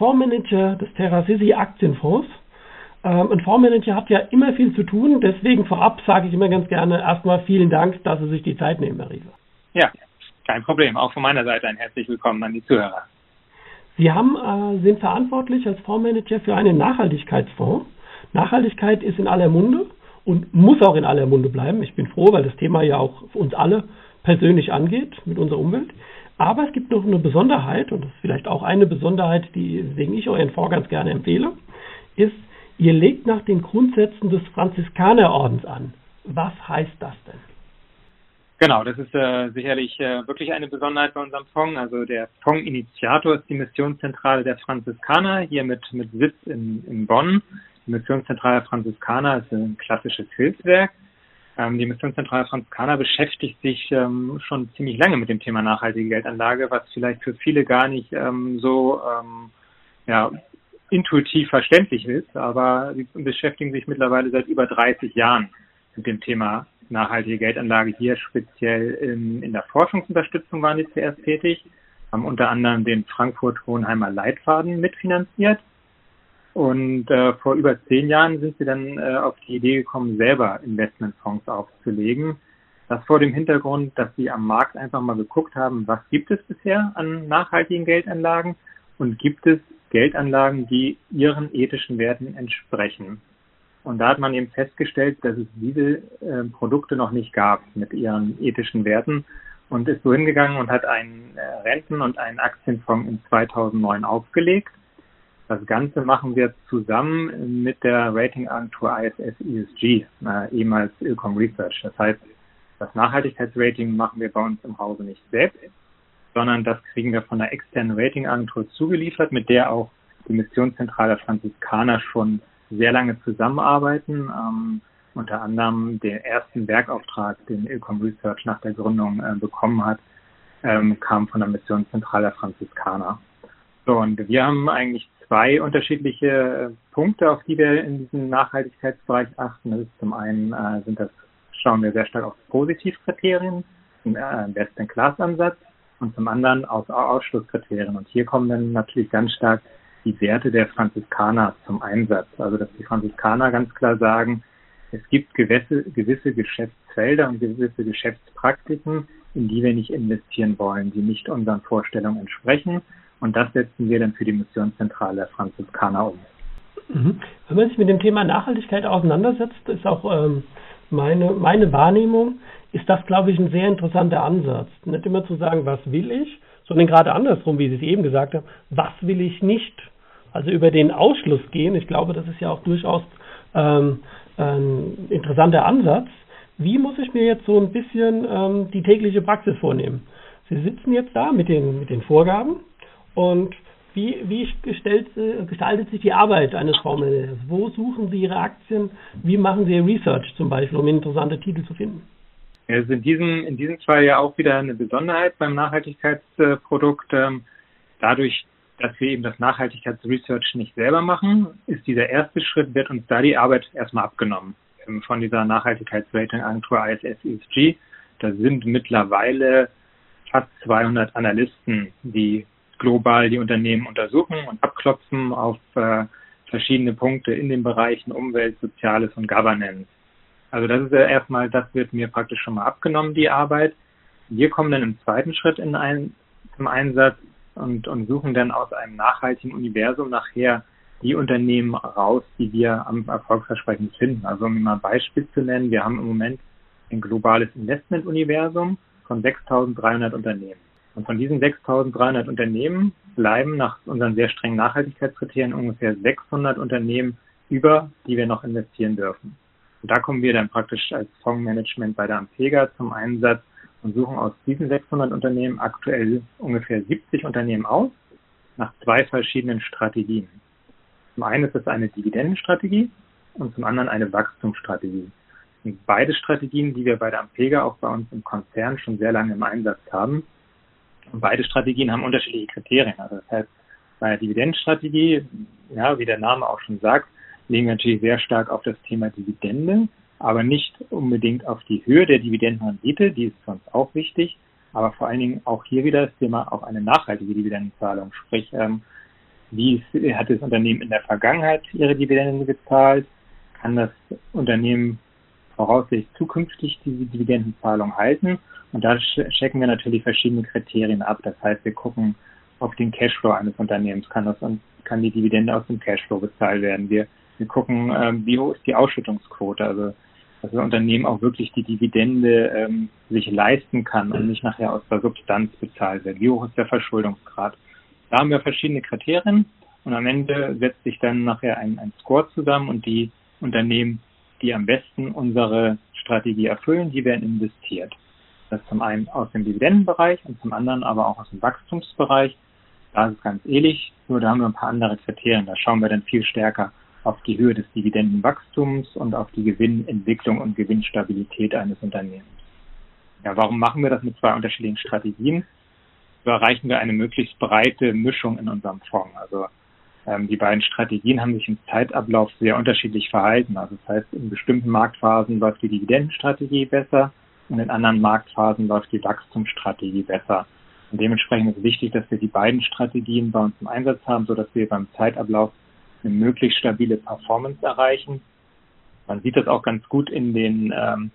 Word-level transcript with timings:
Fondsmanager 0.00 0.76
des 0.76 0.88
TerraSisi 0.94 1.52
Aktienfonds. 1.52 2.26
Ähm, 3.04 3.32
ein 3.32 3.40
Fondsmanager 3.40 3.94
hat 3.94 4.08
ja 4.08 4.20
immer 4.30 4.54
viel 4.54 4.74
zu 4.74 4.82
tun, 4.82 5.20
deswegen 5.20 5.66
vorab 5.66 6.00
sage 6.06 6.26
ich 6.26 6.32
immer 6.32 6.48
ganz 6.48 6.68
gerne 6.68 7.00
erstmal 7.00 7.40
vielen 7.40 7.68
Dank, 7.68 8.02
dass 8.02 8.18
Sie 8.18 8.28
sich 8.30 8.42
die 8.42 8.56
Zeit 8.56 8.80
nehmen, 8.80 8.98
Herr 8.98 9.10
Riefe. 9.10 9.28
Ja, 9.74 9.92
kein 10.46 10.62
Problem. 10.62 10.96
Auch 10.96 11.12
von 11.12 11.22
meiner 11.22 11.44
Seite 11.44 11.68
ein 11.68 11.76
herzlich 11.76 12.08
willkommen 12.08 12.42
an 12.42 12.54
die 12.54 12.64
Zuhörer. 12.64 13.02
Sie 13.98 14.10
haben, 14.10 14.36
äh, 14.36 14.82
sind 14.82 15.00
verantwortlich 15.00 15.66
als 15.66 15.78
Fondsmanager 15.80 16.40
für 16.40 16.54
einen 16.54 16.78
Nachhaltigkeitsfonds. 16.78 17.84
Nachhaltigkeit 18.32 19.02
ist 19.02 19.18
in 19.18 19.28
aller 19.28 19.50
Munde 19.50 19.84
und 20.24 20.54
muss 20.54 20.80
auch 20.80 20.96
in 20.96 21.04
aller 21.04 21.26
Munde 21.26 21.50
bleiben. 21.50 21.82
Ich 21.82 21.94
bin 21.94 22.06
froh, 22.06 22.32
weil 22.32 22.44
das 22.44 22.56
Thema 22.56 22.80
ja 22.80 22.96
auch 22.96 23.22
uns 23.34 23.52
alle 23.52 23.84
persönlich 24.22 24.72
angeht 24.72 25.14
mit 25.26 25.36
unserer 25.36 25.58
Umwelt. 25.58 25.90
Aber 26.40 26.66
es 26.66 26.72
gibt 26.72 26.90
noch 26.90 27.04
eine 27.04 27.18
Besonderheit, 27.18 27.92
und 27.92 28.02
das 28.02 28.10
ist 28.12 28.20
vielleicht 28.22 28.48
auch 28.48 28.62
eine 28.62 28.86
Besonderheit, 28.86 29.54
die, 29.54 29.84
weswegen 29.90 30.16
ich 30.16 30.26
euren 30.26 30.48
Fonds 30.52 30.70
ganz 30.70 30.88
gerne 30.88 31.10
empfehle, 31.10 31.52
ist, 32.16 32.32
ihr 32.78 32.94
legt 32.94 33.26
nach 33.26 33.42
den 33.42 33.60
Grundsätzen 33.60 34.30
des 34.30 34.40
Franziskanerordens 34.54 35.66
an. 35.66 35.92
Was 36.24 36.54
heißt 36.66 36.96
das 36.98 37.12
denn? 37.26 37.38
Genau, 38.58 38.84
das 38.84 38.96
ist 38.96 39.14
äh, 39.14 39.50
sicherlich 39.50 40.00
äh, 40.00 40.26
wirklich 40.26 40.50
eine 40.50 40.68
Besonderheit 40.68 41.12
bei 41.12 41.20
unserem 41.20 41.44
Fonds. 41.52 41.78
Also 41.78 42.06
der 42.06 42.30
Fondsinitiator 42.42 43.34
ist 43.34 43.48
die 43.50 43.58
Missionszentrale 43.58 44.42
der 44.42 44.56
Franziskaner, 44.56 45.40
hier 45.40 45.62
mit, 45.62 45.92
mit 45.92 46.10
Sitz 46.12 46.36
in, 46.46 46.82
in 46.86 47.06
Bonn. 47.06 47.42
Die 47.86 47.90
Missionszentrale 47.90 48.60
der 48.60 48.66
Franziskaner 48.66 49.42
ist 49.44 49.52
ein 49.52 49.76
klassisches 49.76 50.26
Hilfswerk 50.36 50.90
ähm, 51.60 51.78
die 51.78 51.84
Missionszentrale 51.86 52.46
Franziskaner 52.46 52.96
beschäftigt 52.96 53.60
sich 53.60 53.92
ähm, 53.92 54.40
schon 54.46 54.70
ziemlich 54.76 54.96
lange 54.96 55.18
mit 55.18 55.28
dem 55.28 55.40
Thema 55.40 55.60
nachhaltige 55.60 56.08
Geldanlage, 56.08 56.70
was 56.70 56.82
vielleicht 56.94 57.22
für 57.22 57.34
viele 57.34 57.64
gar 57.64 57.86
nicht 57.86 58.12
ähm, 58.12 58.58
so 58.60 59.00
ähm, 59.02 59.50
ja, 60.06 60.30
intuitiv 60.88 61.50
verständlich 61.50 62.06
ist, 62.06 62.34
aber 62.34 62.94
sie 62.94 63.06
beschäftigen 63.12 63.72
sich 63.72 63.86
mittlerweile 63.86 64.30
seit 64.30 64.46
über 64.46 64.66
30 64.66 65.14
Jahren 65.14 65.50
mit 65.96 66.06
dem 66.06 66.20
Thema 66.20 66.66
nachhaltige 66.88 67.36
Geldanlage. 67.36 67.94
Hier 67.98 68.16
speziell 68.16 68.92
in, 68.94 69.42
in 69.42 69.52
der 69.52 69.64
Forschungsunterstützung 69.64 70.62
waren 70.62 70.78
die 70.78 70.88
zuerst 70.94 71.22
tätig, 71.24 71.62
haben 72.10 72.24
unter 72.24 72.48
anderem 72.48 72.84
den 72.84 73.04
Frankfurt-Hohenheimer 73.04 74.10
Leitfaden 74.10 74.80
mitfinanziert 74.80 75.60
und 76.54 77.10
äh, 77.10 77.34
vor 77.34 77.54
über 77.54 77.82
zehn 77.86 78.08
Jahren 78.08 78.40
sind 78.40 78.58
sie 78.58 78.64
dann 78.64 78.98
äh, 78.98 79.16
auf 79.16 79.36
die 79.46 79.56
Idee 79.56 79.76
gekommen, 79.76 80.16
selber 80.16 80.60
Investmentfonds 80.64 81.46
aufzulegen. 81.48 82.36
Das 82.88 83.04
vor 83.04 83.20
dem 83.20 83.32
Hintergrund, 83.32 83.96
dass 83.96 84.08
sie 84.16 84.30
am 84.30 84.46
Markt 84.46 84.76
einfach 84.76 85.00
mal 85.00 85.16
geguckt 85.16 85.54
haben, 85.54 85.86
was 85.86 86.00
gibt 86.10 86.30
es 86.32 86.42
bisher 86.44 86.90
an 86.96 87.28
nachhaltigen 87.28 87.84
Geldanlagen 87.84 88.56
und 88.98 89.18
gibt 89.18 89.46
es 89.46 89.60
Geldanlagen, 89.90 90.66
die 90.66 90.98
ihren 91.10 91.54
ethischen 91.54 91.98
Werten 91.98 92.34
entsprechen. 92.36 93.20
Und 93.84 93.98
da 93.98 94.08
hat 94.08 94.18
man 94.18 94.34
eben 94.34 94.48
festgestellt, 94.48 95.18
dass 95.22 95.38
es 95.38 95.46
diese 95.54 96.02
äh, 96.20 96.44
Produkte 96.52 96.96
noch 96.96 97.12
nicht 97.12 97.32
gab 97.32 97.62
mit 97.74 97.92
ihren 97.92 98.36
ethischen 98.42 98.84
Werten 98.84 99.24
und 99.68 99.88
ist 99.88 100.02
so 100.02 100.12
hingegangen 100.12 100.58
und 100.58 100.68
hat 100.68 100.84
einen 100.84 101.36
äh, 101.36 101.68
Renten- 101.68 102.02
und 102.02 102.18
einen 102.18 102.40
Aktienfonds 102.40 103.08
in 103.08 103.20
2009 103.28 104.04
aufgelegt 104.04 104.72
das 105.50 105.66
Ganze 105.66 106.02
machen 106.02 106.36
wir 106.36 106.54
zusammen 106.68 107.64
mit 107.64 107.82
der 107.82 108.14
Ratingagentur 108.14 108.96
ISS 109.00 109.34
ESG, 109.40 110.06
ehemals 110.52 110.92
Ilcom 111.00 111.36
Research. 111.36 111.80
Das 111.82 111.98
heißt, 111.98 112.20
das 112.78 112.94
Nachhaltigkeitsrating 112.94 113.96
machen 113.96 114.20
wir 114.20 114.30
bei 114.30 114.40
uns 114.40 114.62
im 114.62 114.78
Hause 114.78 115.02
nicht 115.02 115.20
selbst, 115.32 115.58
sondern 116.34 116.62
das 116.62 116.78
kriegen 116.92 117.12
wir 117.12 117.22
von 117.22 117.40
einer 117.40 117.52
externen 117.52 117.98
Ratingagentur 117.98 118.68
zugeliefert, 118.70 119.32
mit 119.32 119.48
der 119.48 119.72
auch 119.72 119.90
die 120.28 120.34
Missionszentrale 120.34 121.18
Franziskaner 121.18 121.98
schon 121.98 122.40
sehr 122.70 122.92
lange 122.92 123.20
zusammenarbeiten. 123.24 124.30
Ähm, 124.30 124.80
unter 125.14 125.42
anderem 125.42 125.98
den 125.98 126.18
ersten 126.18 126.68
Werkauftrag, 126.68 127.44
den 127.46 127.66
Ilcom 127.66 128.00
Research 128.00 128.44
nach 128.44 128.60
der 128.60 128.72
Gründung 128.72 129.18
äh, 129.18 129.34
bekommen 129.34 129.84
hat, 129.84 129.98
ähm, 130.62 131.00
kam 131.00 131.26
von 131.26 131.40
der 131.40 131.50
Missionszentrale 131.50 132.30
Franziskaner. 132.30 133.18
So, 133.84 133.98
und 133.98 134.28
wir 134.28 134.44
haben 134.44 134.68
eigentlich 134.68 135.10
zwei 135.30 135.62
unterschiedliche 135.62 136.26
äh, 136.26 136.92
Punkte, 136.92 137.30
auf 137.30 137.42
die 137.44 137.56
wir 137.56 137.84
in 137.84 137.98
diesem 137.98 138.28
Nachhaltigkeitsbereich 138.28 139.28
achten. 139.36 139.70
Das 139.70 139.80
ist 139.80 139.98
zum 140.00 140.12
einen 140.12 140.52
äh, 140.52 140.82
sind 140.84 140.98
das, 140.98 141.08
schauen 141.52 141.82
wir 141.84 141.92
sehr 141.92 142.06
stark 142.06 142.24
auf 142.24 142.34
Positivkriterien, 142.48 143.62
ein 144.04 144.16
äh, 144.16 144.48
Best-in-Class-Ansatz 144.48 145.56
und 146.00 146.16
zum 146.16 146.26
anderen 146.26 146.64
auf 146.64 146.90
Ausschlusskriterien. 146.90 147.96
Und 147.96 148.08
hier 148.08 148.24
kommen 148.24 148.48
dann 148.48 148.72
natürlich 148.72 149.08
ganz 149.10 149.32
stark 149.34 149.62
die 150.04 150.20
Werte 150.20 150.50
der 150.50 150.66
Franziskaner 150.66 151.54
zum 151.64 151.80
Einsatz. 151.80 152.26
Also 152.38 152.56
dass 152.56 152.68
die 152.76 152.84
Franziskaner 152.84 153.52
ganz 153.52 153.72
klar 153.76 153.96
sagen, 153.98 154.42
es 154.90 155.06
gibt 155.10 155.32
gewisse, 155.34 155.84
gewisse 155.84 156.34
Geschäftsfelder 156.34 157.28
und 157.28 157.38
gewisse 157.38 157.84
Geschäftspraktiken, 157.84 159.06
in 159.34 159.46
die 159.46 159.62
wir 159.62 159.74
nicht 159.74 159.90
investieren 159.90 160.58
wollen, 160.58 160.90
die 160.90 161.02
nicht 161.02 161.28
unseren 161.28 161.60
Vorstellungen 161.60 162.18
entsprechen 162.18 162.82
und 163.20 163.36
das 163.36 163.52
setzen 163.52 163.88
wir 163.88 164.00
dann 164.00 164.12
für 164.12 164.24
die 164.24 164.32
Missionszentrale 164.32 165.28
Franziskaner 165.36 166.08
um. 166.08 166.18
Mhm. 166.88 167.20
Wenn 167.48 167.56
man 167.56 167.68
sich 167.68 167.78
mit 167.78 167.88
dem 167.88 168.00
Thema 168.00 168.24
Nachhaltigkeit 168.24 168.84
auseinandersetzt, 168.84 169.68
ist 169.68 169.86
auch 169.86 170.04
ähm, 170.04 170.42
meine, 170.90 171.30
meine 171.30 171.72
Wahrnehmung, 171.72 172.40
ist 172.72 172.88
das, 172.88 173.04
glaube 173.06 173.30
ich, 173.30 173.38
ein 173.38 173.50
sehr 173.50 173.68
interessanter 173.68 174.22
Ansatz. 174.22 174.68
Nicht 174.84 175.06
immer 175.06 175.24
zu 175.26 175.36
sagen, 175.36 175.66
was 175.66 175.80
will 175.84 176.10
ich, 176.10 176.40
sondern 176.66 176.86
gerade 176.86 177.12
andersrum, 177.12 177.58
wie 177.58 177.68
Sie 177.68 177.76
es 177.76 177.82
eben 177.82 178.02
gesagt 178.02 178.34
haben, 178.34 178.46
was 178.70 178.92
will 179.00 179.20
ich 179.20 179.42
nicht. 179.42 179.74
Also 180.32 180.50
über 180.50 180.70
den 180.70 180.92
Ausschluss 180.92 181.40
gehen. 181.50 181.74
Ich 181.74 181.88
glaube, 181.88 182.12
das 182.12 182.26
ist 182.28 182.40
ja 182.40 182.50
auch 182.50 182.62
durchaus 182.62 183.02
ähm, 183.54 184.00
ein 184.36 185.08
interessanter 185.10 185.66
Ansatz. 185.66 186.06
Wie 186.58 186.78
muss 186.78 186.96
ich 186.98 187.12
mir 187.12 187.24
jetzt 187.24 187.44
so 187.46 187.58
ein 187.58 187.72
bisschen 187.72 188.24
ähm, 188.30 188.70
die 188.70 188.82
tägliche 188.82 189.22
Praxis 189.22 189.56
vornehmen? 189.58 190.06
Sie 190.48 190.60
sitzen 190.62 190.92
jetzt 190.92 191.14
da 191.14 191.32
mit 191.32 191.48
den, 191.48 191.80
mit 191.80 191.90
den 191.90 192.02
Vorgaben 192.02 192.56
und 193.14 193.54
wie, 193.94 194.22
wie 194.24 194.48
gestellt, 194.62 195.08
gestaltet 195.48 195.90
sich 195.90 196.00
die 196.00 196.12
Arbeit 196.12 196.54
eines 196.54 196.76
Fondsmanagers? 196.78 197.38
Wo 197.48 197.70
suchen 197.70 198.08
Sie 198.10 198.22
Ihre 198.22 198.36
Aktien? 198.36 198.90
Wie 199.22 199.36
machen 199.36 199.66
Sie 199.66 199.78
Research 199.78 200.32
zum 200.36 200.48
Beispiel, 200.48 200.78
um 200.78 200.86
interessante 200.86 201.40
Titel 201.40 201.64
zu 201.64 201.74
finden? 201.74 202.02
Es 202.68 202.84
ist 202.84 202.90
in 202.90 203.02
diesem, 203.02 203.44
in 203.46 203.56
diesem 203.56 203.78
Fall 203.80 204.04
ja 204.04 204.18
auch 204.18 204.38
wieder 204.38 204.58
eine 204.58 204.74
Besonderheit 204.74 205.36
beim 205.38 205.56
Nachhaltigkeitsprodukt. 205.56 207.12
Ähm, 207.12 207.42
dadurch, 208.00 208.46
dass 208.78 208.98
wir 209.00 209.08
eben 209.08 209.24
das 209.24 209.38
Nachhaltigkeitsresearch 209.40 210.54
nicht 210.54 210.74
selber 210.76 211.02
machen, 211.02 211.48
ist 211.66 211.84
dieser 211.88 212.08
erste 212.08 212.40
Schritt, 212.40 212.72
wird 212.72 212.88
uns 212.88 213.04
da 213.08 213.22
die 213.22 213.36
Arbeit 213.36 213.68
erstmal 213.74 214.04
abgenommen 214.04 214.54
ähm, 214.86 215.02
von 215.02 215.20
dieser 215.20 215.44
Nachhaltigkeitsratingagentur 215.44 216.86
ISS 216.86 217.24
ESG. 217.24 217.76
Da 218.20 218.30
sind 218.32 218.64
mittlerweile 218.64 219.68
fast 220.30 220.48
200 220.62 221.16
Analysten, 221.16 221.92
die 222.04 222.46
global 222.80 223.30
die 223.30 223.38
Unternehmen 223.38 223.86
untersuchen 223.86 224.36
und 224.48 224.60
abklopfen 224.62 225.32
auf 225.32 225.58
äh, 225.76 226.06
verschiedene 226.46 226.92
Punkte 226.92 227.32
in 227.32 227.48
den 227.48 227.62
Bereichen 227.62 228.10
Umwelt, 228.10 228.58
Soziales 228.60 229.12
und 229.14 229.28
Governance. 229.28 229.86
Also 230.50 230.66
das 230.66 230.82
ist 230.82 230.92
ja 230.92 231.06
erstmal, 231.06 231.48
das 231.48 231.72
wird 231.74 231.92
mir 231.92 232.08
praktisch 232.08 232.40
schon 232.42 232.54
mal 232.54 232.64
abgenommen, 232.64 233.14
die 233.14 233.30
Arbeit. 233.30 233.74
Wir 234.28 234.50
kommen 234.50 234.72
dann 234.72 234.82
im 234.82 234.98
zweiten 235.04 235.32
Schritt 235.32 235.60
in 235.60 235.76
ein, 235.76 236.14
zum 236.56 236.66
Einsatz 236.66 237.16
und, 237.54 237.86
und 237.86 238.08
suchen 238.08 238.34
dann 238.34 238.50
aus 238.50 238.72
einem 238.72 238.96
nachhaltigen 238.96 239.54
Universum 239.54 240.10
nachher 240.10 240.64
die 241.02 241.14
Unternehmen 241.14 241.74
raus, 241.74 242.24
die 242.38 242.52
wir 242.52 242.86
am 242.86 243.08
erfolgsversprechend 243.08 243.96
finden. 243.96 244.26
Also 244.26 244.46
um 244.46 244.60
mal 244.62 244.74
ein 244.74 244.80
Beispiel 244.80 245.26
zu 245.32 245.40
nennen, 245.40 245.70
wir 245.70 245.84
haben 245.84 245.98
im 245.98 246.06
Moment 246.06 246.40
ein 246.90 247.00
globales 247.00 247.48
Investmentuniversum 247.54 248.76
von 249.06 249.22
6.300 249.22 250.12
Unternehmen. 250.12 250.60
Und 251.00 251.06
von 251.06 251.16
diesen 251.16 251.40
6.300 251.40 252.28
Unternehmen 252.28 252.92
bleiben 253.16 253.56
nach 253.56 253.78
unseren 253.86 254.14
sehr 254.16 254.28
strengen 254.28 254.56
Nachhaltigkeitskriterien 254.56 255.54
ungefähr 255.54 255.96
600 255.96 256.58
Unternehmen 256.58 257.16
über, 257.48 257.90
die 258.06 258.18
wir 258.18 258.26
noch 258.26 258.44
investieren 258.44 258.96
dürfen. 258.96 259.34
Und 259.80 259.90
da 259.90 259.98
kommen 260.00 260.20
wir 260.20 260.34
dann 260.34 260.50
praktisch 260.50 260.92
als 260.92 261.08
Fondsmanagement 261.22 261.96
bei 261.96 262.06
der 262.06 262.18
Ampega 262.18 262.68
zum 262.76 262.92
Einsatz 262.92 263.42
und 263.82 263.94
suchen 263.94 264.18
aus 264.18 264.34
diesen 264.44 264.68
600 264.68 265.10
Unternehmen 265.10 265.58
aktuell 265.58 266.20
ungefähr 266.36 266.82
70 266.82 267.24
Unternehmen 267.24 267.64
aus, 267.64 267.90
nach 268.58 268.74
zwei 268.84 269.02
verschiedenen 269.06 269.62
Strategien. 269.62 270.28
zum 271.14 271.22
einen 271.22 271.44
ist 271.44 271.54
es 271.54 271.66
eine 271.66 271.88
Dividendenstrategie 271.88 272.90
und 273.32 273.54
zum 273.54 273.64
anderen 273.64 273.88
eine 273.88 274.12
Wachstumsstrategie. 274.12 275.10
Und 275.64 275.86
beide 275.86 276.12
Strategien, 276.12 276.74
die 276.74 276.84
wir 276.84 276.98
bei 276.98 277.10
der 277.10 277.20
Ampega 277.20 277.62
auch 277.62 277.78
bei 277.78 277.88
uns 277.88 278.06
im 278.12 278.22
Konzern 278.22 278.78
schon 278.78 278.98
sehr 278.98 279.12
lange 279.12 279.32
im 279.32 279.42
Einsatz 279.42 279.80
haben. 279.90 280.24
Und 281.12 281.20
beide 281.20 281.44
Strategien 281.44 281.90
haben 281.90 282.04
unterschiedliche 282.04 282.46
Kriterien. 282.46 282.98
Also 282.98 283.16
das 283.16 283.30
heißt, 283.30 283.48
bei 283.98 284.10
der 284.10 284.18
Dividendenstrategie, 284.18 285.24
ja, 285.74 285.98
wie 285.98 286.06
der 286.06 286.18
Name 286.18 286.48
auch 286.48 286.60
schon 286.60 286.80
sagt, 286.80 287.08
legen 287.48 287.66
wir 287.66 287.74
natürlich 287.74 288.00
sehr 288.00 288.18
stark 288.18 288.50
auf 288.50 288.62
das 288.62 288.76
Thema 288.88 289.10
Dividende, 289.10 289.88
aber 290.18 290.42
nicht 290.42 290.74
unbedingt 290.90 291.46
auf 291.46 291.62
die 291.64 291.82
Höhe 291.84 292.06
der 292.06 292.18
Dividendenrendite, 292.18 293.10
die 293.10 293.26
ist 293.26 293.36
uns 293.46 293.60
auch 293.72 293.94
wichtig, 293.94 294.38
aber 294.72 294.92
vor 294.92 295.08
allen 295.08 295.20
Dingen 295.20 295.40
auch 295.44 295.64
hier 295.64 295.84
wieder 295.84 296.06
das 296.06 296.16
Thema 296.18 296.50
auch 296.52 296.62
eine 296.62 296.80
nachhaltige 296.80 297.34
Dividendenzahlung, 297.34 298.12
sprich, 298.12 298.50
ähm, 298.52 298.82
wie 299.50 299.82
hat 300.14 300.30
das 300.30 300.38
Unternehmen 300.38 300.82
in 300.82 300.90
der 300.90 301.02
Vergangenheit 301.02 301.62
ihre 301.72 301.96
Dividenden 301.96 302.46
gezahlt, 302.46 303.06
kann 303.60 303.76
das 303.76 303.90
Unternehmen 304.32 304.98
voraussichtlich 305.60 306.08
zukünftig 306.16 306.80
diese 306.86 307.04
Dividendenzahlung 307.04 307.94
halten 307.94 308.38
und 308.72 308.82
da 308.82 308.96
checken 308.96 309.60
wir 309.60 309.66
natürlich 309.66 310.02
verschiedene 310.02 310.42
Kriterien 310.42 311.02
ab. 311.02 311.18
Das 311.22 311.34
heißt, 311.42 311.62
wir 311.66 311.74
gucken 311.74 312.14
auf 312.60 312.74
den 312.76 312.90
Cashflow 312.90 313.32
eines 313.32 313.54
Unternehmens, 313.58 314.08
kann 314.08 314.24
das 314.24 314.36
kann 314.84 315.02
die 315.02 315.10
Dividende 315.10 315.54
aus 315.54 315.66
dem 315.66 315.78
Cashflow 315.78 316.18
bezahlt 316.18 316.62
werden. 316.62 316.88
Wir, 316.88 317.06
wir 317.36 317.46
gucken, 317.46 317.92
ähm, 317.94 318.24
wie 318.24 318.38
hoch 318.38 318.54
ist 318.54 318.66
die 318.66 318.74
Ausschüttungsquote, 318.74 319.64
also 319.64 319.92
dass 320.40 320.50
das 320.52 320.64
Unternehmen 320.64 321.04
auch 321.04 321.20
wirklich 321.20 321.52
die 321.52 321.62
Dividende 321.62 322.46
ähm, 322.56 322.88
sich 323.10 323.30
leisten 323.30 323.84
kann 323.84 324.10
und 324.12 324.28
nicht 324.28 324.42
nachher 324.42 324.72
aus 324.72 324.82
der 324.90 325.02
Substanz 325.02 325.54
bezahlt 325.56 326.06
wird. 326.06 326.18
Wie 326.20 326.30
hoch 326.30 326.46
ist 326.46 326.56
der 326.56 326.66
Verschuldungsgrad? 326.66 327.54
Da 328.08 328.18
haben 328.18 328.30
wir 328.30 328.40
verschiedene 328.40 328.80
Kriterien 328.80 329.44
und 329.84 329.92
am 329.92 330.06
Ende 330.06 330.56
setzt 330.58 330.82
sich 330.84 330.98
dann 331.00 331.24
nachher 331.24 331.58
ein, 331.58 331.78
ein 331.78 331.92
Score 332.00 332.26
zusammen 332.34 332.70
und 332.70 332.86
die 332.86 333.10
Unternehmen, 333.40 334.00
die 334.42 334.54
am 334.54 334.66
besten 334.66 335.12
unsere 335.12 335.78
Strategie 335.92 336.46
erfüllen, 336.46 336.90
die 336.90 337.04
werden 337.04 337.22
investiert. 337.22 337.94
Das 338.48 338.60
zum 338.68 338.82
einen 338.82 339.08
aus 339.08 339.30
dem 339.32 339.44
Dividendenbereich 339.44 340.20
und 340.24 340.40
zum 340.40 340.52
anderen 340.52 340.82
aber 340.82 341.06
auch 341.06 341.18
aus 341.18 341.30
dem 341.30 341.40
Wachstumsbereich. 341.40 342.36
Da 342.92 343.06
ist 343.06 343.16
es 343.16 343.22
ganz 343.22 343.44
ähnlich, 343.46 343.92
nur 344.08 344.20
da 344.20 344.30
haben 344.30 344.40
wir 344.40 344.46
ein 344.46 344.52
paar 344.52 344.70
andere 344.70 344.96
Kriterien. 344.96 345.46
Da 345.46 345.54
schauen 345.56 345.80
wir 345.80 345.88
dann 345.88 346.02
viel 346.02 346.24
stärker 346.24 346.72
auf 347.04 347.22
die 347.22 347.38
Höhe 347.38 347.54
des 347.54 347.64
Dividendenwachstums 347.72 348.96
und 348.96 349.14
auf 349.14 349.30
die 349.32 349.44
Gewinnentwicklung 349.44 350.40
und 350.40 350.56
Gewinnstabilität 350.56 351.54
eines 351.54 351.78
Unternehmens. 351.80 352.26
Ja, 353.24 353.36
warum 353.36 353.58
machen 353.58 353.82
wir 353.82 353.90
das 353.90 354.02
mit 354.02 354.18
zwei 354.18 354.34
unterschiedlichen 354.34 354.78
Strategien? 354.78 355.44
So 356.24 356.30
erreichen 356.30 356.68
wir 356.68 356.78
eine 356.78 356.92
möglichst 356.92 357.38
breite 357.38 357.92
Mischung 357.92 358.38
in 358.38 358.48
unserem 358.48 358.80
Fonds. 358.90 359.14
Also 359.16 359.46
ähm, 360.06 360.28
die 360.28 360.36
beiden 360.36 360.62
Strategien 360.62 361.20
haben 361.20 361.34
sich 361.34 361.48
im 361.48 361.58
Zeitablauf 361.70 362.30
sehr 362.40 362.56
unterschiedlich 362.56 363.10
verhalten. 363.10 363.56
Also 363.56 363.76
das 363.76 363.96
heißt, 363.96 364.12
in 364.12 364.30
bestimmten 364.30 364.68
Marktphasen 364.68 365.38
läuft 365.38 365.62
die 365.62 365.68
Dividendenstrategie 365.68 366.66
besser 366.66 367.12
und 367.48 367.58
in 367.58 367.70
anderen 367.70 368.00
Marktphasen 368.00 368.68
läuft 368.68 368.92
die 368.92 369.02
Wachstumsstrategie 369.02 370.02
besser. 370.02 370.46
Und 370.90 371.00
dementsprechend 371.00 371.50
ist 371.50 371.58
es 371.58 371.62
wichtig, 371.62 371.92
dass 371.92 372.10
wir 372.10 372.18
die 372.18 372.26
beiden 372.26 372.62
Strategien 372.62 373.30
bei 373.30 373.40
uns 373.40 373.54
im 373.60 373.68
Einsatz 373.68 374.00
haben, 374.06 374.26
sodass 374.26 374.48
wir 374.54 374.68
beim 374.68 374.88
Zeitablauf 374.96 375.52
eine 376.02 376.12
möglichst 376.12 376.58
stabile 376.58 376.96
Performance 376.96 377.64
erreichen. 377.64 378.22
Man 379.06 379.20
sieht 379.20 379.36
das 379.36 379.46
auch 379.46 379.62
ganz 379.62 379.88
gut 379.88 380.10
in 380.10 380.32
den 380.32 380.72
ähm, 380.76 381.10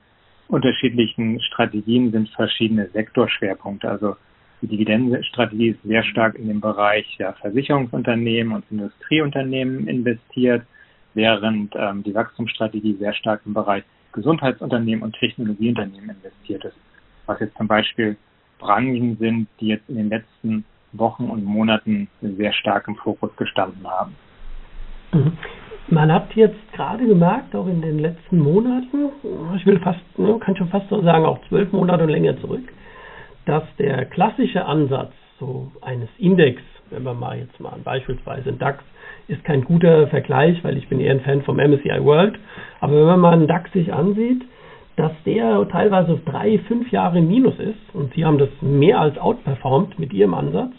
unterschiedlichen 0.47 1.41
Strategien 1.41 2.11
sind 2.11 2.29
verschiedene 2.29 2.87
Sektorschwerpunkte. 2.89 3.89
Also 3.89 4.15
die 4.61 4.67
Dividendenstrategie 4.67 5.69
ist 5.69 5.83
sehr 5.83 6.03
stark 6.03 6.35
in 6.35 6.47
den 6.47 6.61
Bereich 6.61 7.05
ja, 7.17 7.33
Versicherungsunternehmen 7.33 8.53
und 8.53 8.63
Industrieunternehmen 8.71 9.87
investiert, 9.87 10.63
während 11.13 11.73
ähm, 11.75 12.03
die 12.03 12.13
Wachstumsstrategie 12.13 12.95
sehr 12.99 13.13
stark 13.13 13.41
im 13.45 13.53
Bereich 13.53 13.83
Gesundheitsunternehmen 14.13 15.03
und 15.03 15.15
Technologieunternehmen 15.15 16.09
investiert 16.09 16.63
ist. 16.65 16.77
Was 17.25 17.39
jetzt 17.39 17.57
zum 17.57 17.67
Beispiel 17.67 18.17
Branchen 18.59 19.17
sind, 19.17 19.47
die 19.59 19.67
jetzt 19.67 19.89
in 19.89 19.95
den 19.95 20.09
letzten 20.09 20.63
Wochen 20.93 21.25
und 21.25 21.43
Monaten 21.43 22.07
sehr 22.21 22.53
stark 22.53 22.87
im 22.87 22.95
Fokus 22.95 23.35
gestanden 23.35 23.85
haben. 23.85 24.15
Mhm. 25.13 25.37
Man 25.87 26.11
hat 26.11 26.33
jetzt 26.35 26.59
gerade 26.73 27.05
gemerkt, 27.05 27.55
auch 27.55 27.67
in 27.67 27.81
den 27.81 27.99
letzten 27.99 28.39
Monaten, 28.39 29.09
ich 29.55 29.65
will 29.67 29.79
fast, 29.79 29.99
ne, 30.17 30.39
kann 30.39 30.55
schon 30.55 30.69
fast 30.69 30.89
so 30.89 31.01
sagen, 31.03 31.25
auch 31.25 31.39
zwölf 31.47 31.71
Monate 31.71 32.03
und 32.05 32.09
länger 32.09 32.39
zurück, 32.41 32.73
dass 33.45 33.63
der 33.77 34.05
klassische 34.05 34.65
Ansatz 34.65 35.13
so 35.39 35.71
eines 35.81 36.09
Index, 36.17 36.61
wenn 36.89 37.03
wir 37.03 37.13
mal 37.13 37.37
jetzt 37.37 37.59
mal 37.59 37.77
beispielsweise 37.83 38.49
einen 38.49 38.59
DAX, 38.59 38.83
ist 39.27 39.43
kein 39.43 39.63
guter 39.63 40.07
Vergleich, 40.07 40.63
weil 40.63 40.77
ich 40.77 40.87
bin 40.87 40.99
eher 40.99 41.11
ein 41.11 41.21
Fan 41.21 41.41
vom 41.41 41.57
MSCI 41.57 42.03
World, 42.03 42.37
aber 42.79 42.93
wenn 42.93 43.05
man 43.05 43.19
mal 43.19 43.33
einen 43.33 43.47
DAX 43.47 43.71
sich 43.73 43.91
ansieht, 43.93 44.43
dass 44.95 45.11
der 45.25 45.67
teilweise 45.69 46.19
drei, 46.25 46.59
fünf 46.59 46.91
Jahre 46.91 47.19
im 47.19 47.27
Minus 47.27 47.59
ist 47.59 47.93
und 47.93 48.13
sie 48.13 48.23
haben 48.23 48.37
das 48.37 48.49
mehr 48.61 48.99
als 48.99 49.17
outperformed 49.17 49.99
mit 49.99 50.13
ihrem 50.13 50.33
Ansatz, 50.33 50.71